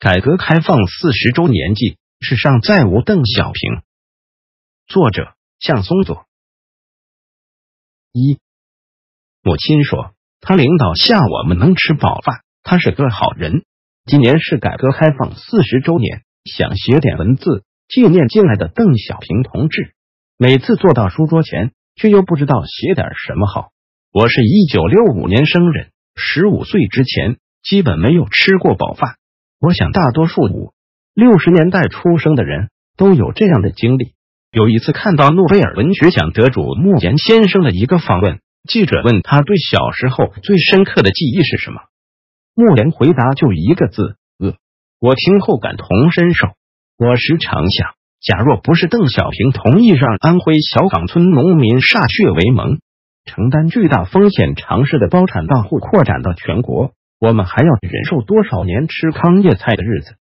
[0.00, 3.82] 改革开放四十周年祭，世上再无邓小平。
[4.86, 6.24] 作者：向松佐。
[8.10, 8.38] 一，
[9.42, 13.66] 母亲说，他领导下我们能吃饱饭，他是个好人。
[14.06, 19.92] 今年是改革开放四十周年，想写点文字纪念进来的邓小平同志。
[20.38, 23.68] 每次坐到书桌前，却又不知道写点什么好。
[24.14, 29.18] 我是一九六五年生人，十五岁之前基本没有吃过饱饭。
[29.60, 30.72] 我想，大多数五
[31.14, 34.14] 六十年代出生的人都有这样的经历。
[34.50, 41.82] 有一次看到诺贝尔文学奖得主莫言先生的一个访问，记者问他对小时候最深刻的记忆是什么，
[42.54, 44.54] 莫言回答就一个字：饿。
[44.98, 46.48] 我听后感同身受。
[46.96, 47.90] 我时常想，
[48.22, 52.78] 假若不是邓小平同意让安徽小岗村农民歃血为盟，
[53.26, 56.92] 承担巨大风险尝试的包产到户扩展到全国。
[57.20, 60.14] 我们还要忍受多少年吃糠叶菜的日子？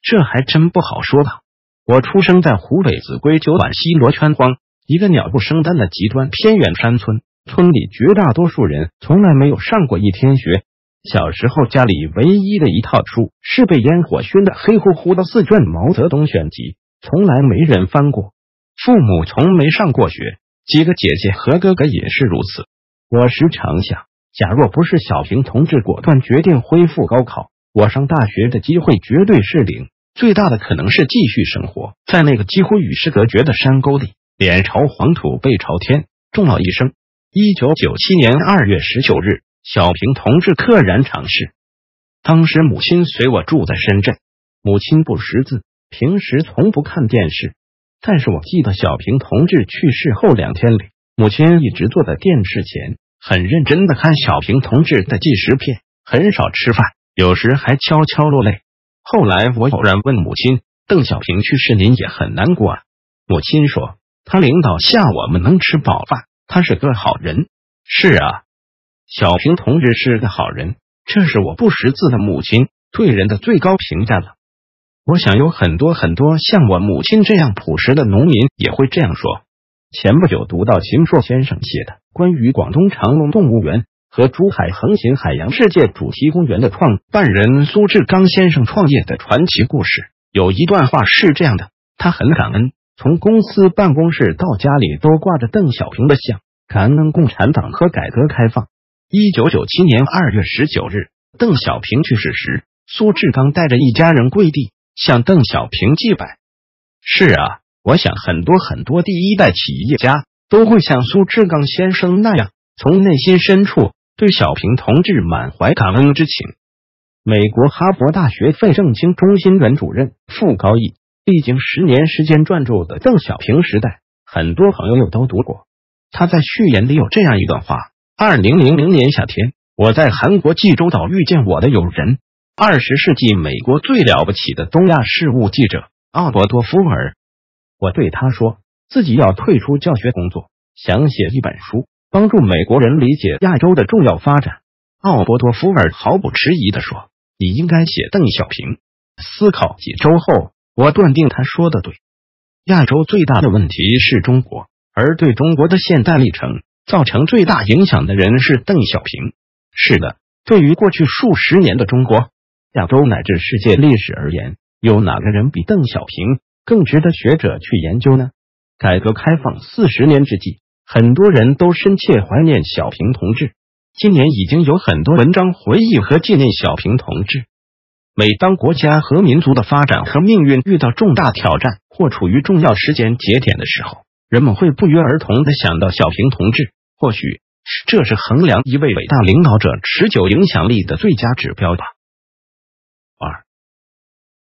[0.00, 1.40] 这还真不好说吧。
[1.84, 7.20] 我出生在湖北秭归九碗西罗圈荒，一个鸟不生蛋的极端偏远山村。
[7.44, 10.64] 村里绝大多数人从来没有上过一天学。
[11.04, 16.62] 小时候家里唯一的一套书是被烟火熏得黑乎乎的四卷《毛泽东选集》，
[17.02, 18.32] 从来没人翻过。
[18.82, 22.66] 父母从没上过学，几个姐姐和哥哥也是如此。
[23.10, 24.06] 我时常想。
[24.36, 29.88] 假若不是小平同志果断决定恢复高考，我上大学的机会绝对是零。
[30.14, 36.92] 最大的可能是继续生活在那个几乎与世隔绝的山沟里，脸朝黄土背朝天，终老一生。
[37.32, 41.52] 一九九七年二月十九日，小平同志溘然长逝。
[42.22, 44.18] 当时母亲随我住在深圳，
[44.62, 47.54] 母亲不识字，平时从不看电视。
[48.02, 50.84] 但是我记得小平同志去世后两天里，
[51.16, 52.98] 母亲一直坐在电视前。
[53.20, 58.60] 很认真的看小平同志的纪实片，很少吃饭，有时还悄悄落泪。
[59.02, 62.82] 后来我偶然问母亲：“邓小平去世，您也很难过啊？”
[63.26, 67.48] 母亲说：“他领导下我们能吃饱饭，他是个好人。”
[67.88, 68.42] 是啊，
[69.06, 74.34] 小平同志是个好人，这是我不识字的母亲对人的最高评价了。
[75.04, 79.42] 我想有很多很多像我母亲这样朴实的农民也会这样说。
[79.92, 91.68] 前不久读到秦朔先生写的关于广东长隆动物园和珠海横琴海洋世界主题公园的创办人苏志刚先生创业的传奇故事，有一段话是这样的：
[91.98, 98.68] 他很感恩，从公司办公室到家里都挂着邓小平的像，感恩共产党和改革开放。
[99.10, 106.38] 一九九七年二月十九日，邓小平去世时，苏志刚带着一家人跪地向邓小平祭拜。
[107.02, 107.58] 是啊。
[107.84, 116.48] 我想，很多很多第一代企业家都会像苏志刚先生那样，从内心深处对小平同志满怀感恩之情。
[117.24, 123.88] 美国哈佛大学费正清中心原主任傅高义历经十年时间撰著的《邓小平时代》，
[124.24, 125.66] 很多朋友都读过。
[126.12, 127.78] 他在序言里有这样一段话：
[128.16, 132.18] 二零零零年夏天，我在韩国济州岛遇见我的友人，
[132.56, 137.14] 二十世纪美国最了不起的东亚事务记者奥伯多夫尔。
[137.80, 138.58] 我对他说，
[138.88, 144.58] 自己要退出教学工作，想写一本书，帮助美国人理解亚洲的重要发展。
[145.00, 148.78] 奥伯多夫尔毫不迟疑的说：“你应该写邓小平。”
[149.22, 151.94] 思考几周后，我断定他说的对。
[152.64, 159.32] 亚洲最大的问题是中国，而对中国的现代历程造成最大影响的人是邓小平。
[159.72, 162.30] 是的，对于过去数十年的中国、
[162.74, 166.40] 亚洲乃至世界历史而言，有哪个人比邓小平？
[166.64, 168.30] 更值得学者去研究呢。
[168.78, 173.54] 改革开放四十年之际，很多人都深切怀念小平同志。
[173.94, 177.46] 今年已经有很多文章回忆和纪念小平同志。
[178.14, 186.72] 每当国家和民族的发展和命运遇到重大挑战或处于重要时间节点的时候，人们会不约而同的想到小平同志。
[186.98, 187.40] 或许
[187.86, 191.84] 这是衡量一位伟大领导者持久影响力的最佳指标吧。
[193.18, 193.44] 二。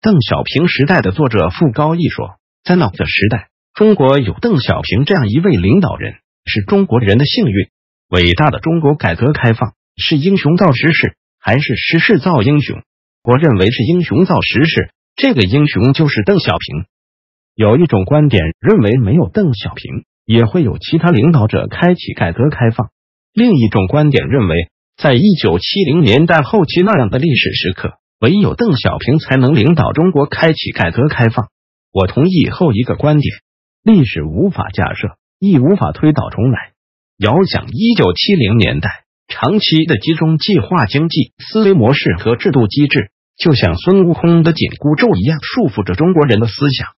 [0.00, 6.14] 邓小平时代的作者傅高义说，在那个时代，中国有邓小平这样一位领导人，
[6.46, 7.68] 是中国人的幸运。
[8.08, 12.80] 伟大的中国改革开放是英雄造时势，还是时势造英雄？
[13.22, 16.86] 我认为是英雄造时势，这个英雄就是邓小平。
[17.54, 22.88] 有一种观点认为，没有邓小平，也会有其他领导者开启改革开放。
[23.34, 27.98] 另一种观点认为，在一九七零年代后期那样的历史时刻。
[28.20, 31.48] 唯有邓小平才能领导中国开启改革开放。
[31.92, 33.34] 我同意后一个观点：
[33.86, 36.72] 历史无法假设，亦无法推倒重来。
[37.18, 46.88] 遥想一九七零年代，长期的集中计划经济思维模式和制度机制，就像孙悟空的紧箍咒一样束缚着中国人的思想。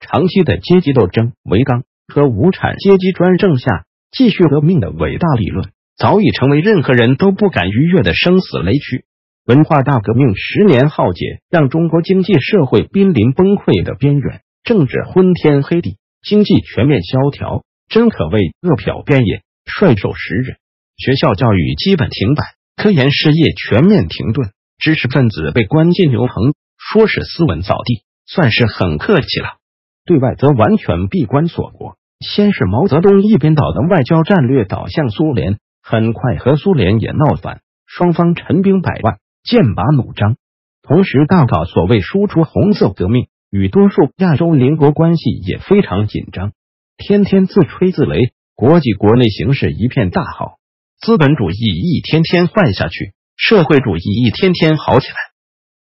[0.00, 5.68] 长期的阶级斗争、围纲和无产阶级专政下，继续革命的伟大理论
[5.98, 9.04] 早已成为任何人都不敢逾越的生死雷区。
[9.44, 20.56] 文化大革命十年浩劫，让中国经济社会濒临崩溃的边缘，政治昏天黑地，经济全面萧条，真可谓饿殍遍野，率手食人。
[20.96, 22.42] 学校教育基本停摆，
[22.76, 24.50] 科研事业全面停顿。
[24.78, 29.58] 知识分子被关进牛棚，说是斯文扫地，算是很客气了；
[30.04, 31.96] 对外则完全闭关锁国。
[32.20, 40.36] 先是毛泽东一边倒的外交战略导向苏联，很快和苏联也闹翻，双方陈兵百万，剑拔弩张。
[40.82, 46.52] 同时大搞所谓输出红色革命，与多数亚洲邻国关系也非常紧张，
[46.96, 50.58] 天天自吹自擂，国际国内形势一片大好，
[51.00, 53.14] 资本主义一天天坏下去。
[53.36, 55.14] 社会主义一天天好起来，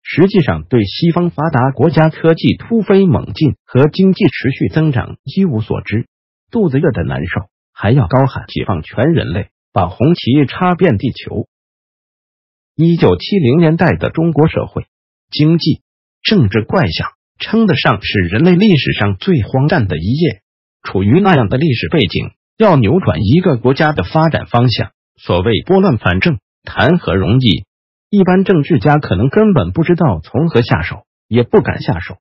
[0.02, 6.08] 实际上对西方发达国家科技突飞猛进和经济持续增长一无所知，
[6.50, 11.48] 肚子饿的难受，还要高喊解放全人类，把红旗插遍地球。
[12.76, 14.88] 一九七零年代的中国社会、
[15.30, 15.82] 经济、
[16.24, 17.10] 政治怪象，
[17.44, 20.42] 称得上是人类历史上最荒诞的一页。
[20.82, 26.40] 处于那样的历史背景，要扭转一个国家的发展方向，所谓拨乱反正。
[26.66, 27.66] 谈何容易？
[28.10, 32.16] 一般政治家可能根本不知道从何下手，也不敢下手。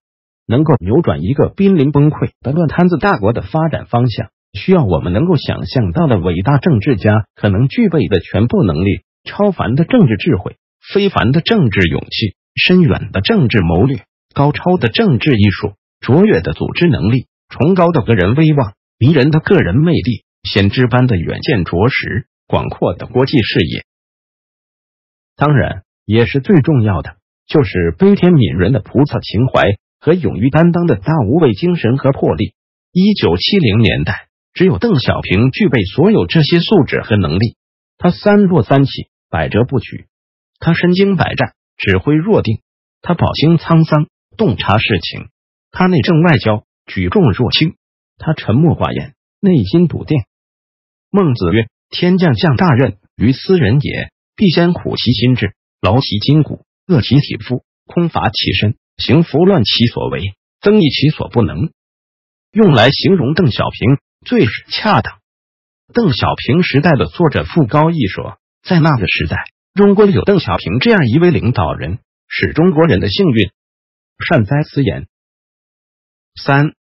[0.48, 10.56] 能够扭转一个濒临崩溃的乱摊子大国的发展方向，需要我们能够想象到的伟大政治家可能具备的全部能力：超凡的政治智慧、
[10.92, 14.02] 非凡的政治勇气、深远的政治谋略、
[14.34, 23.84] 高超的政治艺术、卓越的组织能力、崇高的个人威望、迷人的个人魅力、先知般的远见卓识、广阔的国际视野。
[25.36, 32.54] 当然，也是最重要的，就是悲天悯人的菩萨情怀和勇于担当的大无畏精神和魄力。
[32.92, 37.56] 一九七零年代，只有邓小平具备所有这些素质和能力。
[37.98, 38.90] 他三落三起，
[39.30, 40.06] 百折不屈；
[40.58, 42.56] 他身经百战，指挥若定；
[43.00, 45.28] 他饱经沧桑，洞察事情；
[45.70, 47.72] 他内政外交，举重若轻；
[48.18, 50.22] 他沉默寡言，内心笃定。
[51.10, 60.32] 孟子曰：“天将降大任于斯人也。”必先苦其心志，劳其筋骨，饿其体肤，空乏其身，行拂乱其所为，
[60.62, 61.70] 增益其所不能。
[62.50, 65.20] 用来形容邓小平最是恰当。
[65.92, 69.44] 邓小平时代的作者傅高义说，在那个时代，
[69.74, 73.50] 中国有邓小平这样一位领导人，是中国人的幸运。
[74.18, 75.06] 善哉此言。
[76.34, 76.74] 三，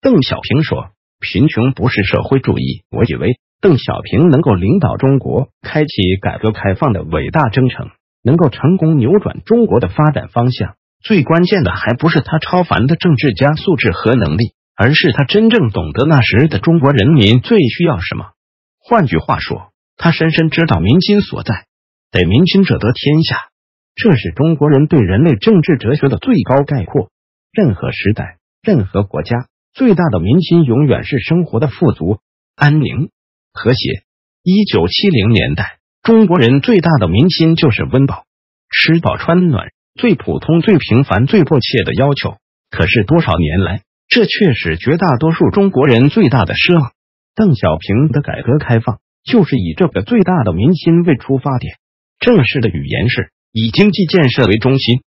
[0.00, 0.90] 邓小平说，
[1.20, 2.84] 贫穷不是社会主义。
[2.90, 3.38] 我以为。
[3.60, 7.90] 邓小平能够领导中国开启改革开放的伟大征程，
[8.20, 18.32] 能够成功扭转中国的发展方向，最关键的还不是他超凡的政治家素质和能力，而是他真正懂得那时的中国人民最需要什么。
[18.80, 21.66] 换句话说，他深深知道民心所在，
[22.10, 23.51] 得民心者得天下。
[23.94, 27.10] 这是中国人对人类政治哲学的最高概括。
[27.52, 32.18] 任何时代、任何国家，最大的民心永远是生活的富足、
[32.56, 33.10] 安宁。
[33.52, 34.04] 和谐。
[34.42, 38.24] 一九七零年代，中国人最大的民心就是温饱、
[38.70, 42.38] 吃饱穿暖，最普通、最平凡、最迫切的要求。
[42.70, 46.92] 可是多少年来，这却是绝大多数中国人最大的奢望。
[47.34, 51.76] 邓小平的改革开放就是以这个最大的民心为出发点。
[52.18, 55.02] 正式的语言是以经济建设为中心。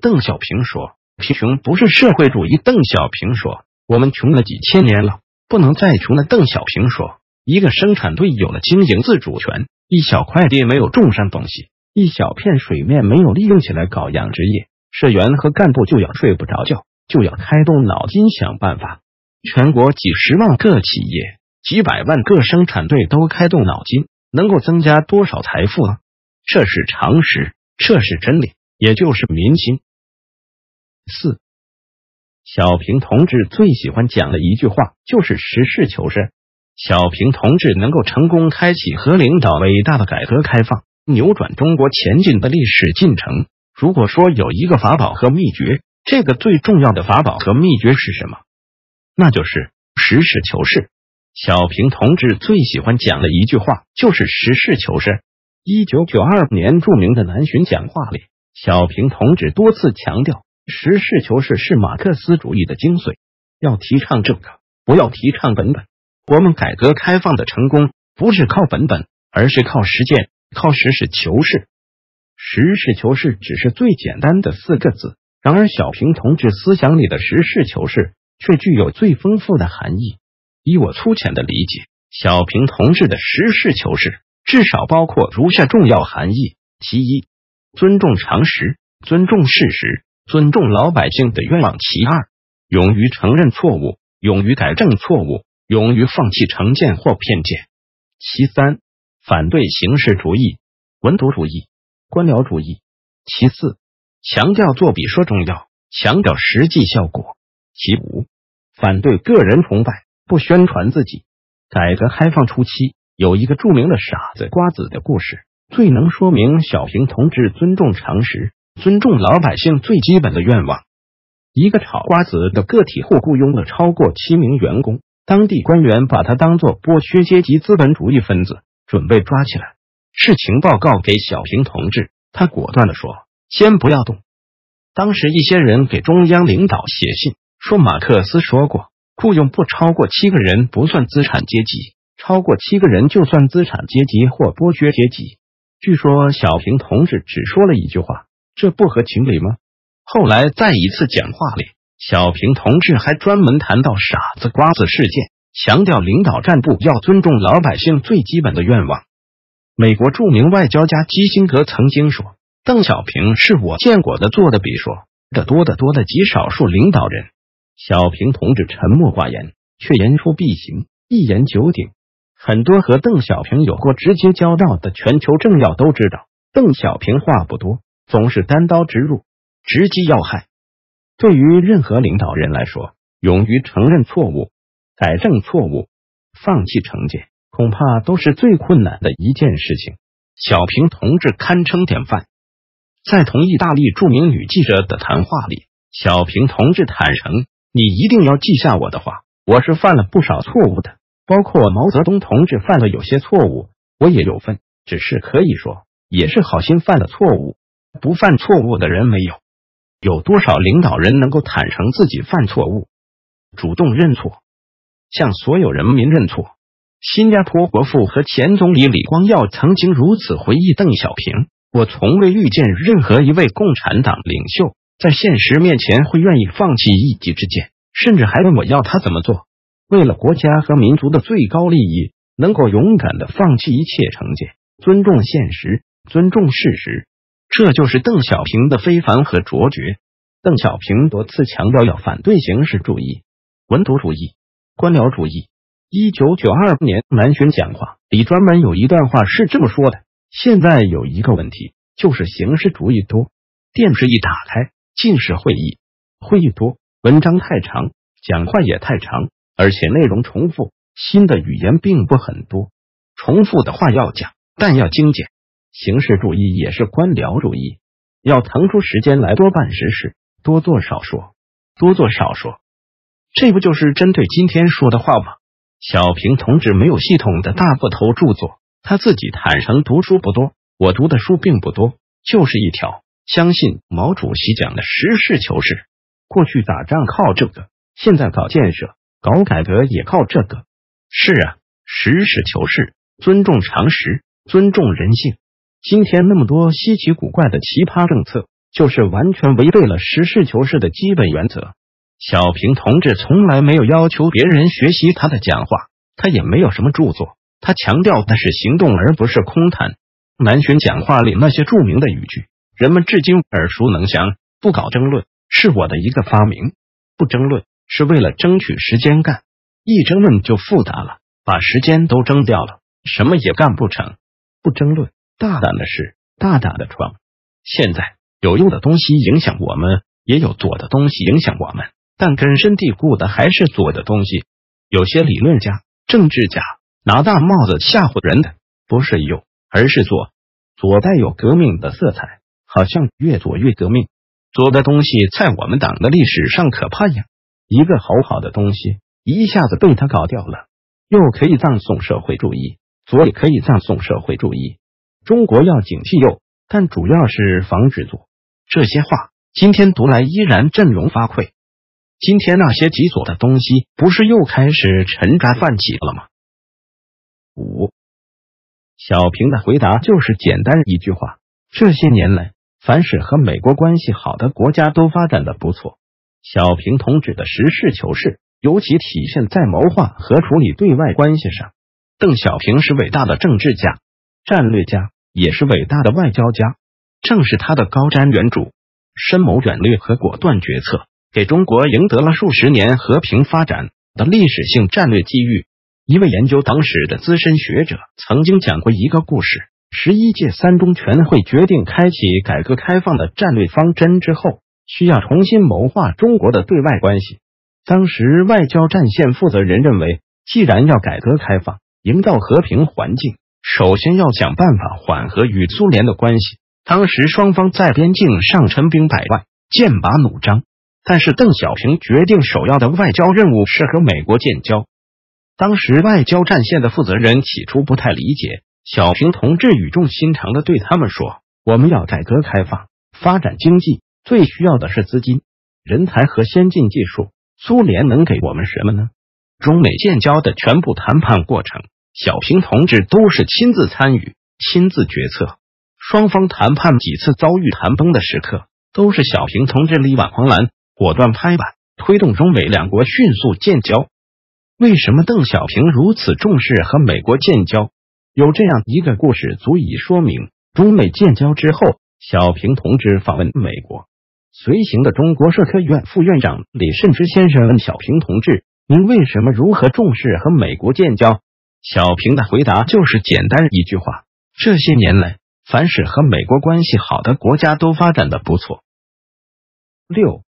[0.00, 7.20] 邓小平说：“贫穷不是社会主义。”邓小平说：“我们穷了几千年了，不能再穷了。”邓小平说。
[7.48, 18.98] 一个生产队有了经营自主权，一小块地没有种上东西，一小片水面没有利用起来搞养殖业，社员和干部就要睡不着觉，就要开动脑筋想办法。
[19.44, 25.98] 全国几十万个企业，几百万个生产队都开动脑筋，能够增加多少财富啊？
[26.44, 29.80] 这是常识，这是真理，也就是民心。
[31.06, 31.38] 四，
[32.44, 36.32] 小平同志最喜欢讲的一句话就是实事求是。
[36.74, 43.46] 小平同志能够成功开启和领导伟大的改革开放，扭转中国前进的历史进程。
[43.74, 48.38] 如果说有一个法宝和秘诀，这个最重要的法宝和秘诀是什么？
[49.14, 50.90] 那就是实事求是。
[51.34, 55.22] 小平同志最喜欢讲的一句话就是实事求是。
[55.68, 58.20] 一九九二年著名的南巡讲话里，
[58.54, 63.16] 小平同志多次强调，实事求是是马克思主义的精髓，
[63.58, 64.48] 要提倡这个，
[64.84, 65.86] 不要提倡本本。
[66.28, 71.66] 我们改革开放的成功不是靠本本，而是靠实践，靠实事求是。
[72.36, 80.18] 实事求是只是最简单的四个字，然而小平同志思想里的实事求是却具有最丰富的含义。
[80.62, 87.26] 以我粗浅的理解，小平同志的实事求是至少包括如下重要含义：其一，
[87.72, 92.28] 尊重常识，尊重事实，尊重老百姓的愿望；其二，
[92.68, 97.66] 勇于承认错误，勇于改正错误，勇于放弃成见或偏见；
[98.20, 98.78] 其三，
[99.24, 100.58] 反对形式主义、
[101.00, 101.66] 文牍主义。
[102.08, 102.80] 官僚主义。
[103.24, 103.76] 其四，
[104.22, 107.36] 强调做比说重要，强调实际效果。
[107.74, 108.26] 其五，
[108.76, 111.24] 反对个人崇拜，不宣传自己。
[111.68, 115.38] 改革开放初期，有一个著名的傻子瓜子的故事，
[115.70, 120.82] 最能说明小平同志尊重常识、尊重老百姓最基本的愿望。
[121.54, 129.76] 一个炒瓜子的个体户雇佣了超过七名员工，当地官员把他当做剥削阶级资本主义分子，准备抓起来。
[130.12, 133.14] 事情报告给小平同志，他果断的说
[133.48, 134.18] ：“先不要动。”
[134.92, 141.95] 当时一些人给中央领导写信说，马克思说过，雇佣不超过七个人不算资产阶级，
[142.26, 145.38] 超过七个人就算资产阶级或剥削阶级。
[145.78, 148.26] 据说小平同志只说了一句话
[148.58, 149.54] ：“这不合情理吗？”
[150.02, 151.66] 后来在一次讲话里，
[151.98, 159.02] 小平同志还专门谈到傻子瓜子事件，强调领导干部要尊重老百姓最基本的愿望。
[159.76, 162.34] 美国著名外交家基辛格曾经说
[162.66, 167.26] ：“邓小平是我见过的做的比说的多得多的极少数领导人。”
[167.78, 171.90] 小平同志沉默寡言，却言出必行，一言九鼎。
[172.46, 179.24] 很多和邓小平有过直接交道的全球政要都知道，邓小平话不多，总是单刀直入，
[179.64, 180.46] 直击要害。
[181.18, 184.50] 对于任何领导人来说，勇于承认错误、
[184.94, 185.88] 改正错误、
[186.40, 187.26] 放弃成见。
[187.50, 189.96] 恐怕都是最困难的一件事情。
[190.36, 192.26] 小平同志堪称典范。
[193.10, 197.32] 在同意大利著名女记者的谈话里，小平同志坦诚
[197.74, 203.68] ：“你一定要记下我的话，我是犯了不少错误的，包括毛泽东同志犯了有些错误，
[203.98, 204.60] 我也有份。
[204.84, 207.56] 只是可以说，也是好心犯了错误，
[208.00, 209.34] 不犯错误的人没有。
[210.00, 212.86] 有多少领导人能够坦诚自己犯错误，
[213.56, 214.38] 主动认错，
[215.10, 216.52] 向所有人民认错？”
[217.02, 229.45] 新加坡国父和前总理李光耀曾经如此回忆邓小平：“我从未遇见任何一位共产党领袖在现实面前会愿意放弃一己之见，甚至还问我要他怎么做。
[229.88, 237.06] 为了国家和民族的最高利益，能够勇敢的放弃一切成见，尊重现实，尊重事实。
[237.48, 239.98] 这就是邓小平的非凡和卓绝。
[240.42, 243.22] 邓小平多次强调要反对形式主义、
[243.68, 244.34] 文牍主义、
[244.76, 245.48] 官僚主义。”
[245.88, 250.00] 一九九二年南巡讲话里专门有一段话是这么说的：
[250.30, 253.30] 现在有一个问题，就是形式主义多，
[253.72, 255.78] 电视一打开尽是会议，
[256.18, 262.70] 会议多，文章太长，讲话也太长，而且内容重复，新的语言并不很多，
[263.14, 265.28] 重复的话要讲，但要精简。
[265.72, 267.78] 形式主义也是官僚主义，
[268.22, 271.34] 要腾出时间来多办实事，多做少说，
[271.78, 272.60] 多做少说，
[273.34, 275.34] 这不就是针对今天说的话吗？
[275.80, 285.84] 小平同志没有系统的大部头著作，他自己坦诚读书不多，我读的书并不多，就是一条相信毛主席讲的实事求是。
[286.26, 288.94] 过去打仗靠这个，现在搞建设、
[289.26, 290.62] 搞改革也靠这个。
[291.10, 295.34] 是啊，实事求是，尊重常识，尊重人性。
[295.82, 301.74] 今天那么多稀奇古怪的奇葩政策，就是完全违背了实事求是的基本原则。
[302.20, 309.96] 小平同志从来没有要求别人学习他的讲话，他也没有什么著作，他强调的是行动，而不是空谈。
[310.38, 312.44] 南巡讲话里那些著名的语句，
[312.76, 314.36] 人们至今耳熟能详。
[314.60, 316.74] 不搞争论是我的一个发明，
[317.16, 319.42] 不争论是为了争取时间干，
[319.84, 324.16] 一争论就复杂了，把时间都争掉了，什么也干不成。
[324.62, 327.14] 不争论，大胆的事，大胆的闯。
[327.62, 331.86] 现在有用的东西影响我们，也有左的东西影响我们。
[332.18, 334.44] 但根深蒂固的还是左的东西。
[334.88, 336.62] 有些理论家、政治家
[337.04, 338.54] 拿大帽子吓唬人的，
[338.88, 340.30] 不是右，而是左。
[340.76, 344.08] 左带有革命的色彩，好像越左越革命。
[344.52, 347.24] 左的东西在我们党的历史上可怕呀！
[347.68, 350.66] 一个好好的东西，一下子被他搞掉了。
[351.08, 354.78] 又可以葬送社会主义，左也可以葬送社会主义。
[355.24, 358.28] 中国要警惕右，但主要是防止左。
[358.66, 361.50] 这些话今天读来依然振聋发聩。
[362.18, 366.26] 今天那些极左的东西，不是又开始沉渣泛起了吗？
[367.54, 367.90] 五
[368.96, 371.38] 小平的回答就是简单一句话：
[371.70, 375.98] 这些年来，凡是和美国关系好的国家都发展的不错。
[376.52, 381.72] 小平同志的实事求是，尤其体现在谋划和处理对外关系上。
[382.20, 383.98] 邓小平是伟大的政治家、
[384.44, 386.76] 战略家，也是伟大的外交家。
[387.20, 388.70] 正是他的高瞻远瞩、
[389.16, 395.66] 深谋远虑和果断决策，给中国赢得了数十年和平发展的历史性战略机遇。
[396.06, 407.40] 一位研究党史的资深学者曾经讲过一个故事：十一届三中全会决定开启改革开放的战略方针之后，需要重新谋划中国的对外关系。
[407.84, 416.58] 当时外交战线负责人认为，既然要改革开放，营造和平环境，首先要想办法缓和与苏联的关系。
[416.84, 420.62] 当时双方在边境上陈兵百万，剑拔弩张。
[421.04, 424.86] 但是邓小平决定，首要的外交任务是和美国建交。
[425.56, 435.40] 当时外交战线的负责人起初不太理解，小平同志语重心长的对他们说：“我们要改革开放，发展经济，最需要的是资金、
[435.82, 437.30] 人才和先进技术。
[437.56, 439.08] 苏联能给我们什么呢？”
[439.58, 445.56] 中美建交的全部谈判过程，小平同志都是亲自参与、亲自决策。
[445.96, 451.66] 双方谈判几次遭遇谈崩的时刻，都是小平同志力挽狂澜，果断拍板，
[451.96, 454.08] 推动中美两国迅速建交。
[454.78, 457.90] 为什么邓小平如此重视和美国建交？
[458.34, 464.06] 有这样一个故事足以说明：中美建交之后，小平同志访问美国，
[464.58, 471.42] 随行的中国社科院副院长李慎之先生问小平同志：“您为什么如何重视和美国建交？”
[471.84, 474.24] 小平的回答就是简单一句话
[474.58, 475.36] ：“这些年来。”
[475.70, 478.82] 凡是和美国关系好的国家都发展的不错。
[480.08, 480.42] 六，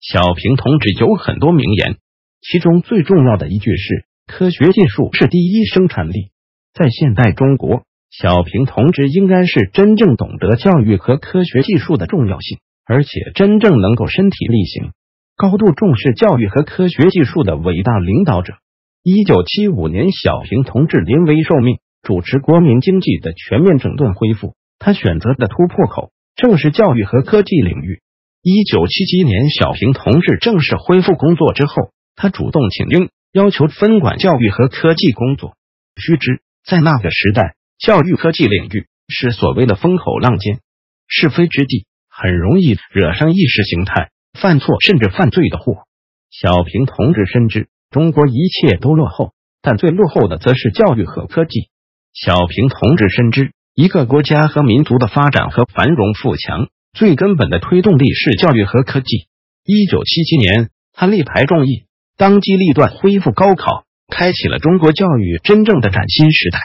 [0.00, 1.98] 小平同志有很多名言，
[2.40, 6.32] 其中最重要的一句是：“科学技术是第一生产力。”
[6.74, 14.92] 在现代中国，小平同志应该是真正懂得教育和科学技术的重要性，而且真正能够身体力行、
[15.36, 18.54] 高度重视教育和科学技术的伟大领导者。
[19.02, 21.78] 一九七五年，小平同志临危受命。
[22.02, 28.00] 主持国民经济的全面整顿恢复，他选择的突破口正是教育和科技领域。
[28.42, 35.56] 一九七七年，小平同志正式恢复工作之后，他主动请缨，要求分管教育和科技工作。
[35.96, 40.60] 须知，在那个时代，教育科技领域是所谓的风口浪尖、
[41.08, 41.86] 是非之地，
[42.18, 45.84] 很容易惹上意识形态、犯错甚至犯罪的祸。
[46.30, 51.68] 小平同志深知，中国一切都落后，但最落后的则是教育和科技。
[52.14, 59.28] 小平同志深知，一个国家和民族的发展和繁荣富强，最根本的推动力是教育和科技。
[59.62, 61.84] 一九七七年，他力排众议，
[62.16, 66.60] 当机立断恢复高考，开启了中国教育真正的崭新时代。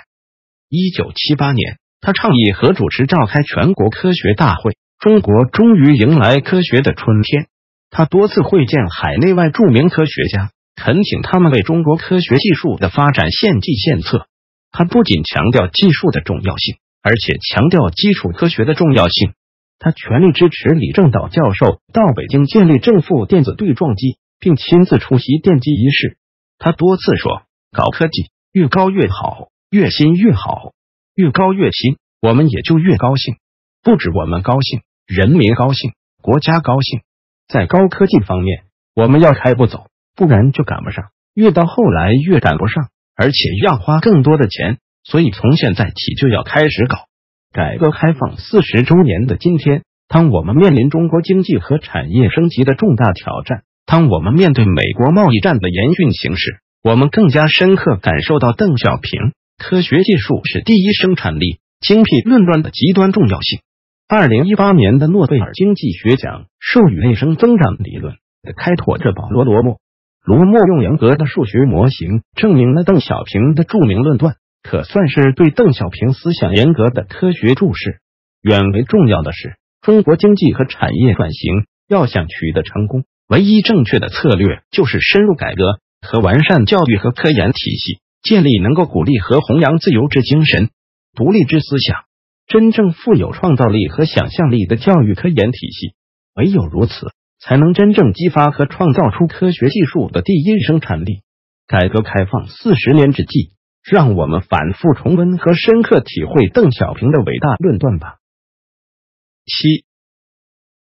[0.69, 7.47] 一九七八年，他倡议和主持召开全国科学大会，中国终于迎来科学的春天。
[7.89, 14.27] 他多次会见海内外著名科学家，恳请他们为中国科学技术的发展献计献策。
[14.71, 19.33] 他不仅强调技术的重要性，而且强调基础科学的重要性。
[19.79, 26.19] 他全力支持李政道教授到北京建立正负电子对撞机，并亲自出席奠基仪式。
[26.59, 27.41] 他多次说
[27.73, 30.73] ：“搞科技越高越好，越新越好，
[31.15, 33.37] 越高越新，我们也就越高兴。
[33.81, 37.01] 不止我们高兴，人民高兴，国家高兴。
[37.47, 38.63] 在高科技方面，
[38.95, 41.05] 我们要开不走，不然就赶不上。
[41.33, 47.05] 越到后来，越赶不上。”而且要花更多的钱，所以从现在起就要开始搞。
[47.51, 63.59] 改革开放四十周年的今天，当我们面临中国经济和产业升级的重大挑战，当我们面对美国贸易战的严峻形势，我们更加深刻感受到邓小平“科学技术是第一生产力”精辟论断的极端重要性。
[64.13, 69.79] 二零一八年的诺贝尔经济学奖授予内生增长理论的开拓者保罗·罗默。
[70.25, 78.01] 罗默用严格的数学模型证明了邓小平的著名论断，可算是对邓小平思想严格的科学注释。
[78.41, 90.69] 远为重要的是，中国经济和产业转型要想取得成功，唯一正确的策略就是深入改革和完善教育和科研体系，建立能够鼓励和弘扬自由之精神、
[91.15, 92.03] 独立之思想、
[92.47, 95.95] 真正富有创造力和想象力的教育科研体系。
[96.35, 97.11] 唯有如此。
[97.43, 101.23] 才能真正激发和创造出科学技术的第一生产力。
[101.65, 108.17] 改革开放四十年之际，让我们反复重温和深刻体会邓小平的伟大论断吧。
[109.45, 109.85] 七，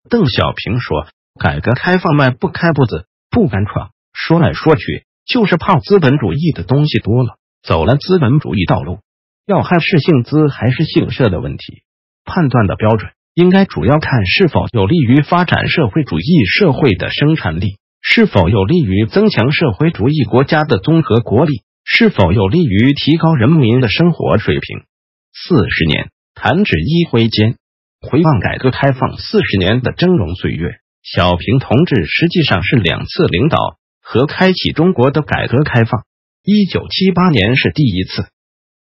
[0.09, 1.07] 邓小平说
[1.39, 3.91] ：“改革开放迈不开步子，不敢闯。
[4.11, 8.99] 说来说去，就是怕资本主义的东西多了，走了资本主义道路，
[9.49, 11.81] 要害是姓资还是姓社的问题。
[12.23, 24.83] 判断的标准应该主要看是否有利于发展社会主义社会的生产力，是否有利于增强社会主义国家的综合国力，是否有利于提高人民的生活水平。
[25.33, 27.55] 四十年弹指一挥间，
[28.01, 36.03] 回望改革开放四十年的峥嵘岁月，小平同志实际上是两次领导和开启中国的改革开放。
[36.43, 38.27] 一九七八年是第一次。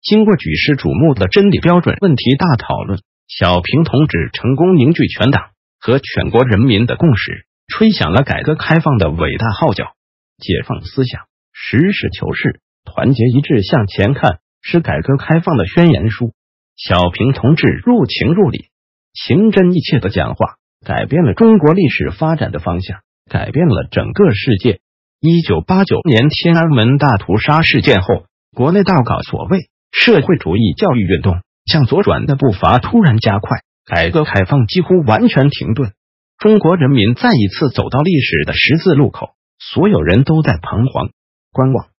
[0.01, 9.93] 经过举世瞩目的真理标准问题大讨论，小平同志成功凝聚全党和全国人民的共识，吹响了改革开放的伟大号角。
[10.39, 11.21] 解放思想，
[11.53, 16.33] 实事求是，团结一致向前看，是改革开放的宣言书。
[16.75, 18.69] 小平同志入情入理、
[19.13, 24.79] 情真意切的讲话，改变了中国历史发展的方向，改变了整个世界。
[25.19, 29.69] 一九八九年天安门大屠杀事件后，国内大搞所谓。
[29.91, 35.91] 社会主义教育运动向左转的步伐突然加快，改革开放几乎完全停顿。
[36.37, 41.11] 中国人民再一次走到历史的十字路口，所有人都在彷徨、
[41.51, 41.89] 观望、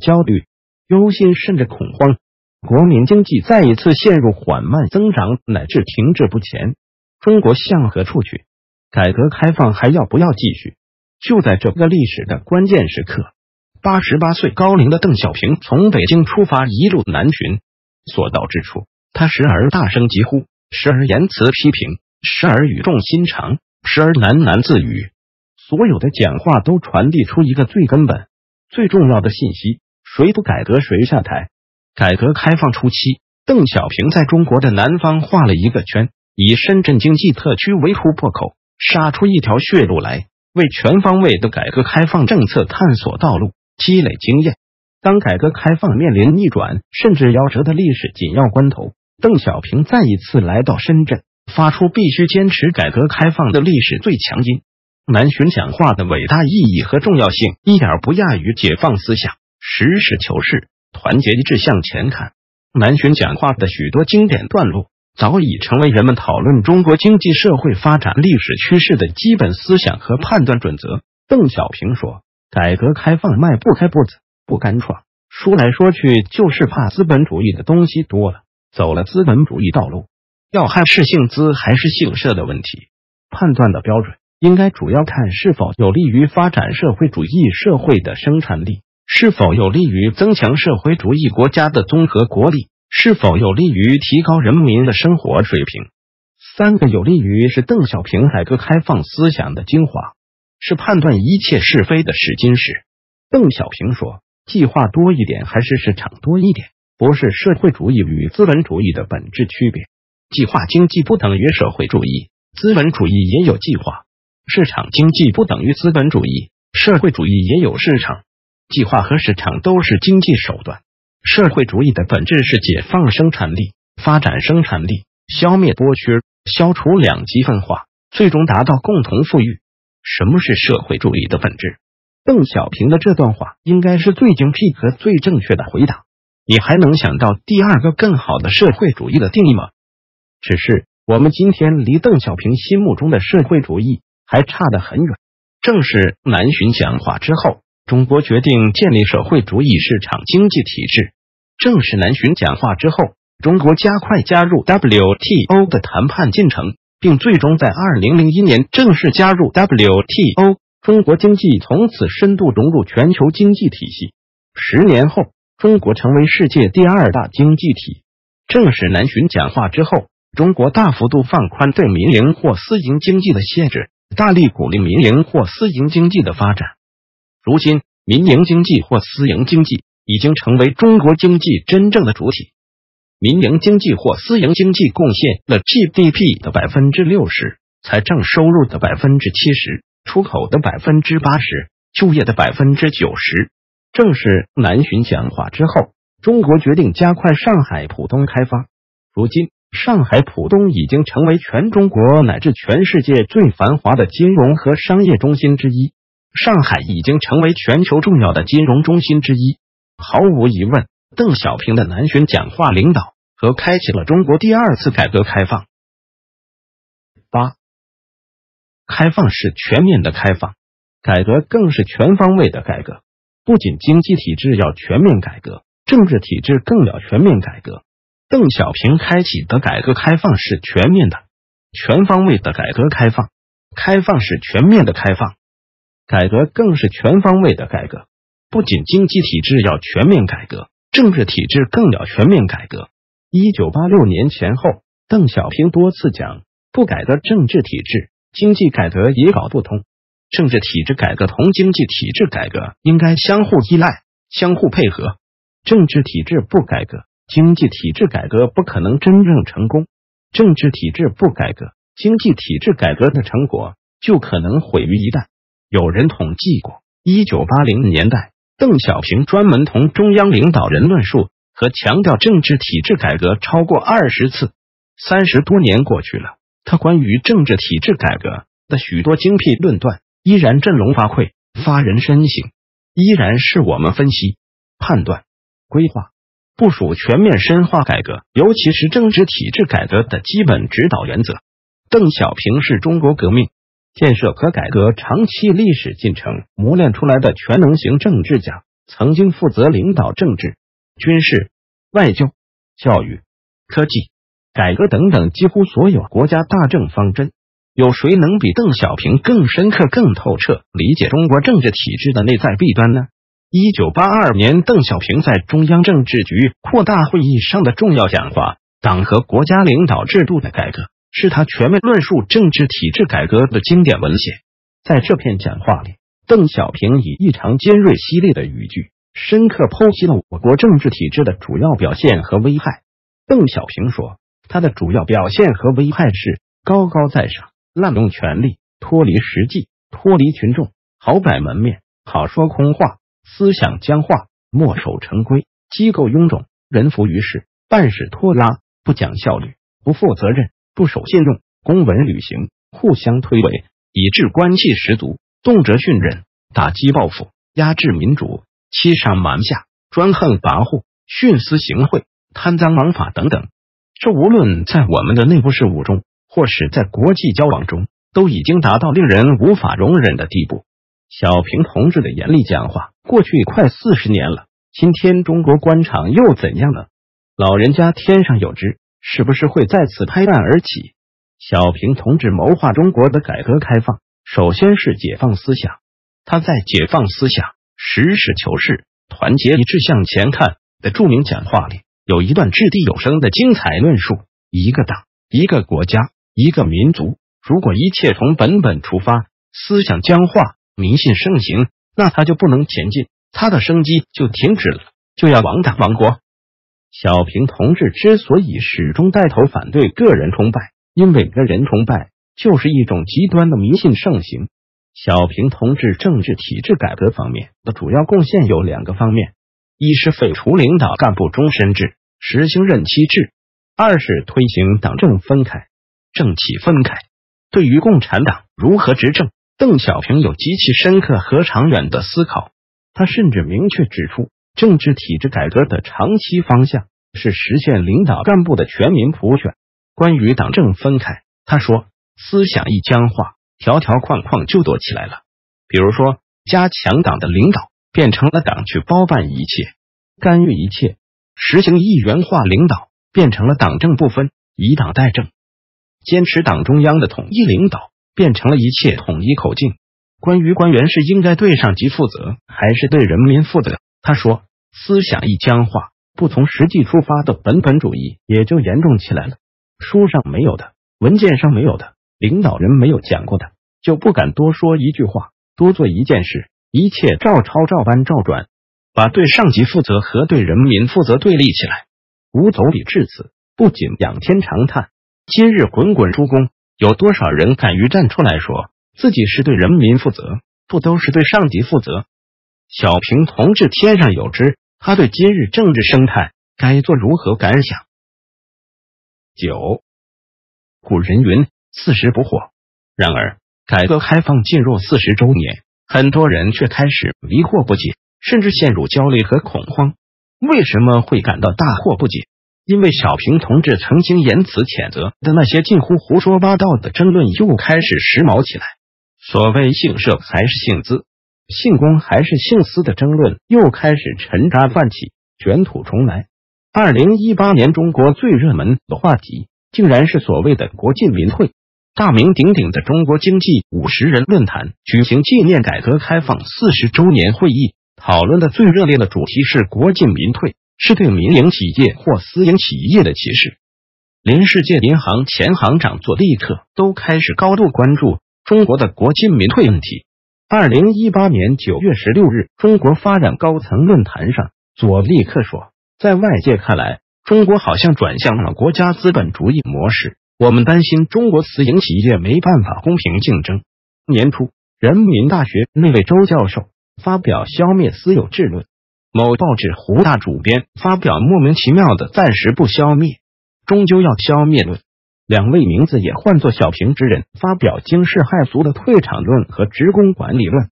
[0.00, 0.44] 焦虑、
[0.86, 2.16] 忧心，甚至恐慌。
[2.60, 6.76] 国民经济再一次陷入缓慢增长乃至停滞不前。
[7.20, 8.44] 中国向何处去？
[8.90, 10.76] 改革开放还要不要继续？
[11.20, 13.32] 就在这个历史的关键时刻。
[13.80, 17.60] 八十八岁高龄的邓小平从北京出发，一路南巡，
[18.06, 25.10] 所到之处，他时而大声疾呼，时而言辞批评，时而语重心长，时而喃喃自语。
[25.56, 28.26] 所有的讲话都传递出一个最根本、
[28.68, 31.50] 最重要的信息：谁不改革谁下台。
[31.94, 43.52] 改革开放初期，邓小平在中国的南方画了一个圈，以深圳经济特区为突破口，杀出一条血路来，为全方位的改革开放政策探索道路。
[43.78, 44.56] 积累经验。
[45.00, 54.62] 当改革开放面临逆转甚至夭折的历史紧要关头，邓小平再一次来到深圳，发出必须坚持改革开放的历史最强音。
[55.06, 62.32] 南巡讲话的伟大意义和重要性，一点不亚于解放思想，实事求是，团结一致向前看。
[62.78, 71.02] 南巡讲话的许多经典段落，早已成为人们讨论中国经济社会发展历史趋势的基本思想和判断准则。
[71.28, 72.22] 邓小平说。
[72.50, 75.02] 改革开放迈不开步子，不敢闯。
[75.28, 78.40] 说来说去，就是怕资本主义的东西多了，
[78.72, 80.06] 走了资本主义道路，
[80.50, 82.88] 要害是姓资还是姓社的问题。
[83.30, 95.90] 判断的标准应该主要看是否有利于发展社会主义社会的生产力，是否有利于增强社会主义国家的综合国力，是否有利于提高人民的生活水平。
[96.56, 100.14] 三个有利于是邓小平改革开放思想的精华。
[100.60, 102.82] 是判断一切是非的试金石。
[103.30, 109.84] 邓小平说：“计划多一点还是市场多一点，不是社会主义与资本主义的本质区别。
[110.30, 114.04] 计划经济不等于社会主义，资本主义也有计划；
[114.46, 118.22] 市场经济不等于资本主义，社会主义也有市场。
[118.68, 120.80] 计划和市场都是经济手段。
[121.22, 129.60] 社会主义的本质是解放生产力，发展生产力，消灭剥削，消除两极分化，最终达到共同富裕。”
[130.02, 131.78] 什么是社会主义的本质？
[132.24, 136.02] 邓小平的这段话应该是最精辟和最正确的回答。
[136.46, 139.70] 你还能想到第二个更好的社会主义的定义吗？
[140.40, 145.16] 只是我们今天离邓小平心目中的社会主义还差得很远。
[145.60, 151.12] 正是南巡讲话之后，中国决定建立社会主义市场经济体制。
[151.58, 152.96] 正是南巡讲话之后，
[153.42, 156.76] 中国加快加入 WTO 的谈判进程。
[157.00, 164.12] 并最终在二零零一年正式加入 WTO，中国经济从此深度融入全球经济体系。
[164.54, 168.02] 十年后，中国成为世界第二大经济体。
[168.48, 176.66] 正式南巡讲话之后，中国大幅度放宽对民营或私营经济的限制，大力鼓励民营或私营经济的发展。
[177.44, 182.52] 如今，民营经济或私营经济已经成为中国经济真正的主体。
[183.20, 191.44] 民营经济或私营经济贡献了 GDP 的百分之六十，财政收入的百分之七十，出口的百分之八十，
[191.92, 193.50] 就业的百分之九十。
[193.92, 198.66] 正是南巡讲话之后，中国决定加快上海浦东开发。
[199.12, 205.92] 如今，上海浦东已经成为全中国乃至全世界最繁华的金融和商业中心之一。
[206.34, 209.58] 上海已经成为全球重要的金融中心之一。
[209.96, 210.86] 毫无疑问。
[211.18, 215.66] 邓小平的南巡讲话领导和开启了中国第二次改革开放。
[217.28, 217.56] 八，
[218.86, 220.54] 开放是全面的开放，
[221.02, 223.02] 改革更是全方位的改革。
[223.44, 227.82] 不仅经济体制要全面改革，政治体制更要全面改革。
[228.28, 231.24] 邓小平开启的改革开放是全面的、
[231.72, 233.28] 全方位的改革开放，
[233.74, 235.34] 开放是全面的开放，
[236.06, 238.06] 改革更是全方位的改革。
[238.50, 242.88] 不仅经济体制要全面改革，政治体制更要全面改革。
[243.30, 249.84] 一九八六年前后，邓小平多次讲，不改革政治体制，经济改革也搞不通。
[250.28, 255.18] 政治体制改革同经济体制改革应该相互依赖、相互配合。
[255.62, 259.84] 政治体制不改革，经济体制改革不可能真正成功；
[260.32, 265.26] 政治体制不改革，经济体制改革的成果就可能毁于一旦。
[265.68, 274.50] 有人统计过，一九八零年代，邓小平专门同中央领导人论述和强调政治体制改革超过二十次。
[274.96, 281.30] 三十多年过去了，他关于政治体制改革的许多精辟论断依然振聋发聩、
[281.64, 282.50] 发人深省，
[282.94, 284.38] 依然是我们分析、
[284.76, 285.22] 判断。
[285.68, 286.08] 规划、
[286.56, 291.34] 部署全面深化改革，尤其是政治体制改革的基本指导原则。
[291.90, 293.50] 邓小平是中国革命
[293.94, 300.56] 建设和改革长期历史进程磨练出来的全能型政治家，曾经负责领导政治、
[300.96, 301.50] 军事、
[301.92, 302.26] 外交、
[302.76, 303.20] 教育、
[303.66, 304.10] 科技、
[304.52, 307.32] 改革等等几乎所有国家大政方针。
[307.74, 313.02] 有谁能比邓小平更深刻、更透彻理解中国政治体制的内在弊端呢？
[313.50, 324.40] 一九八二年，邓小平在中央政治局扩大会议上的重要讲话《党和国家领导制度的改革》，是他全面论述政治体制改革的经典文献。
[324.84, 332.82] 在这篇讲话里，邓小平以异常尖锐犀利的语句，深刻剖析了我国政治体制的主要表现和危害。
[333.26, 334.18] 邓小平说，
[334.48, 342.98] 他的主要表现和危害是高高在上、滥用权力、脱离实际、脱离群众、好摆门面、好说空话。
[343.30, 356.22] 思想僵化，墨守成规，机构臃肿，人浮于事，办事拖拉，不讲效率，不负责任，不守信用，公文履行，互相推诿，以致官气十足，动辄训人，
[356.54, 363.48] 打击报复，压制民主，欺上瞒下，专横跋扈，徇私行贿，贪赃枉法等等。
[364.00, 370.62] 这无论在我们的内部事务中，或是在国际交往中，都已经达到令人无法容忍的地步。
[371.10, 376.84] 小平同志的严厉讲话，过去快四十年了，今天中国官场又怎样呢？
[377.36, 380.94] 老人家天上有知，是不是会再次拍案而起？
[381.38, 385.76] 小平同志谋划中国的改革开放，首先是解放思想。
[386.24, 394.14] 他在解放思想、实事求是、团结一致向前看的著名讲话里，有一段掷地有声的精彩论述：
[394.50, 400.56] 一个党、一个国家、一个民族，如果一切从本本出发，思想僵化。
[400.80, 404.80] 迷信盛行，那他就不能前进，他的生机就停止了，
[405.16, 406.20] 就要亡党亡国。
[406.90, 410.60] 小平同志之所以始终带头反对个人崇拜，
[410.94, 414.48] 因为个人崇拜就是一种极端的迷信盛行。
[414.94, 419.34] 小平同志政治体制改革方面的主要贡献有两个方面：
[419.76, 423.30] 一是废除领导干部终身制，实行任期制；
[423.76, 425.66] 二是推行党政分开，
[426.12, 426.96] 政企分开。
[427.50, 429.30] 对于共产党如何执政。
[429.56, 432.52] 邓小平有极其深刻和长远的思考，
[432.94, 439.54] 他甚至明确指出，政治体制改革的长期方向是实现领导干部的全民普选。
[439.94, 441.86] 关于党政分开，他说
[442.20, 445.20] ：“思想一僵化，条条框框就多起来了。
[445.66, 449.70] 比如说，加强党的领导，变成了党去包办一切、
[450.20, 450.96] 干预一切；
[451.34, 455.28] 实行一元化领导，变成了党政不分、以党代政；
[456.04, 459.76] 坚持党中央的统一领导。”变成了一切统一口径。
[460.18, 463.78] 关于官员是应该对上级负责，还是对人民负责？
[464.02, 464.42] 他说
[464.72, 469.36] ：“思想一僵化，不从实际出发的本本主义也就严重起来了。
[469.78, 473.52] 书上没有的，文件上没有的，领导人没有讲过的，
[473.82, 478.46] 就不敢多说一句话，多做一件事，一切照抄、照搬、照转，
[478.92, 481.86] 把对上级负责和对人民负责对立起来。
[482.32, 484.90] 吴总理至此不仅仰天长叹，
[485.26, 492.04] 今日滚滚诸公。”有多少人敢于站出来说自己是对人民负责，不都是对上级负责？
[492.68, 497.78] 小平同志天上有知，他对今日政治生态该做如何感想？
[499.34, 499.82] 九，
[500.80, 502.50] 古人云四十不惑。
[502.96, 509.94] 然而，改革开放进入四十周年，很多人却开始迷惑不解，甚至陷入焦虑和恐慌。
[510.40, 512.28] 为什么会感到大惑不解？
[512.64, 518.64] 因为小平同志曾经言辞谴责的那些近乎胡说八道的争论又开始时髦起来，
[519.18, 521.06] 所谓姓社还是姓资，
[521.48, 526.26] 姓公还是姓私的争论又开始沉渣泛起，卷土重来。
[526.74, 531.52] 二零一八年中国最热门的话题，竟然是所谓的国进民退。
[531.94, 543.56] 大名鼎鼎的中国经济五十人论坛举行纪念改革开放四十周年会议，讨论的最热烈的主题是国进民退，是对民营企业或私营企业的歧视。
[544.22, 550.04] 连世界银行前行长佐利克都开始高度关注中国的国进民退问题。
[550.50, 560.16] 二零一八年九月十六日，中国发展高层论坛上，佐利克说，在外界看来，中国好像转向了国家资本主义模式。
[560.38, 563.60] 我们担心中国私营企业没办法公平竞争。
[564.06, 564.48] 年初，
[564.80, 566.68] 人民大学那位周教授
[567.02, 568.64] 发表消灭私有制论，
[569.12, 573.18] 某报纸胡大主编发表莫名其妙的暂时不消灭，
[573.66, 574.80] 终究要消灭论。
[575.28, 580.70] 两位名字也换作小平之人发表惊世骇俗的退场论和职工管理论，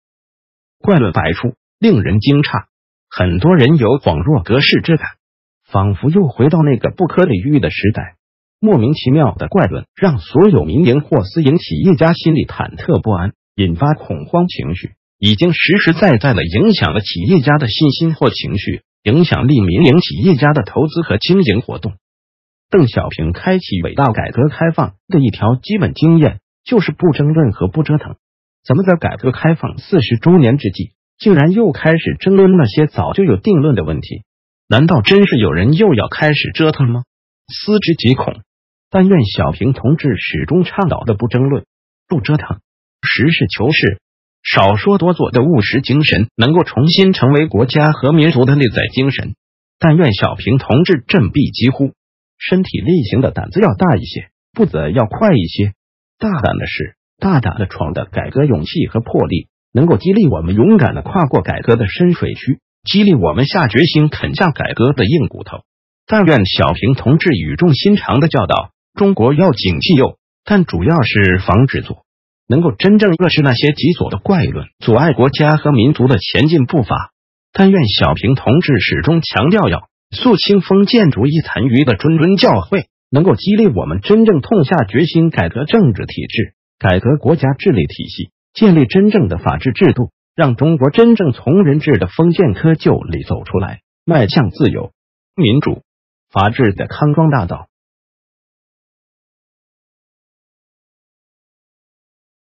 [0.79, 2.67] 怪论百出，令人惊诧。
[3.11, 5.09] 很多人有恍若隔世之感，
[5.67, 8.15] 仿佛又回到那个不可理喻的时代。
[8.61, 21.95] 莫名其妙的怪论让所有民营或私营企业家心里忐忑不安，引发恐慌情绪，已经实实在在的影响了企业家的信心或情绪，影响力民营企业家的投资和经营活动。
[22.75, 28.17] 邓小平开启伟大改革开放的一条基本经验就是不争论和不折腾。
[28.67, 34.25] 怎么在改革开放四十周年之际，竟然又开始争论那些早就有定论的问题？
[34.69, 37.05] 难道真是有人又要开始折腾吗？
[37.47, 38.41] 思之极恐。
[38.91, 41.67] 但愿小平同志始终倡导的不争论、
[42.09, 42.59] 不折腾、
[43.03, 44.01] 实事求是、
[44.43, 49.37] 少说多做的务实精神，能够重新成为国家和民族的内在精神。
[49.79, 51.93] 但愿小平同志振臂疾呼，
[52.39, 55.73] 身体力行的胆子要大一些，步子要快一些，
[56.19, 65.59] 大胆的事，大胆的闯的改革勇气和魄力，能够激励我们勇敢的跨过改革的深水区，激励我们下决心啃下改革的硬骨头。
[66.07, 68.75] 但愿小平同志语重心长的教导。
[68.95, 72.05] 中国要警惕右，但主要是防止左，
[72.47, 77.11] 能够真正遏制那些极左的怪论，阻碍国家和民族的前进步伐。
[77.53, 94.93] 但愿小平同志始终强调要肃清封建主义残余的谆谆教诲，能够激励我们真正痛下决心改革政治体制，改革国家治理体系，建立真正的法治制度，让中国真正从人治的封建窠臼里走出来，迈向自由、
[95.37, 95.83] 民主、
[96.33, 97.67] 法治的康庄大道。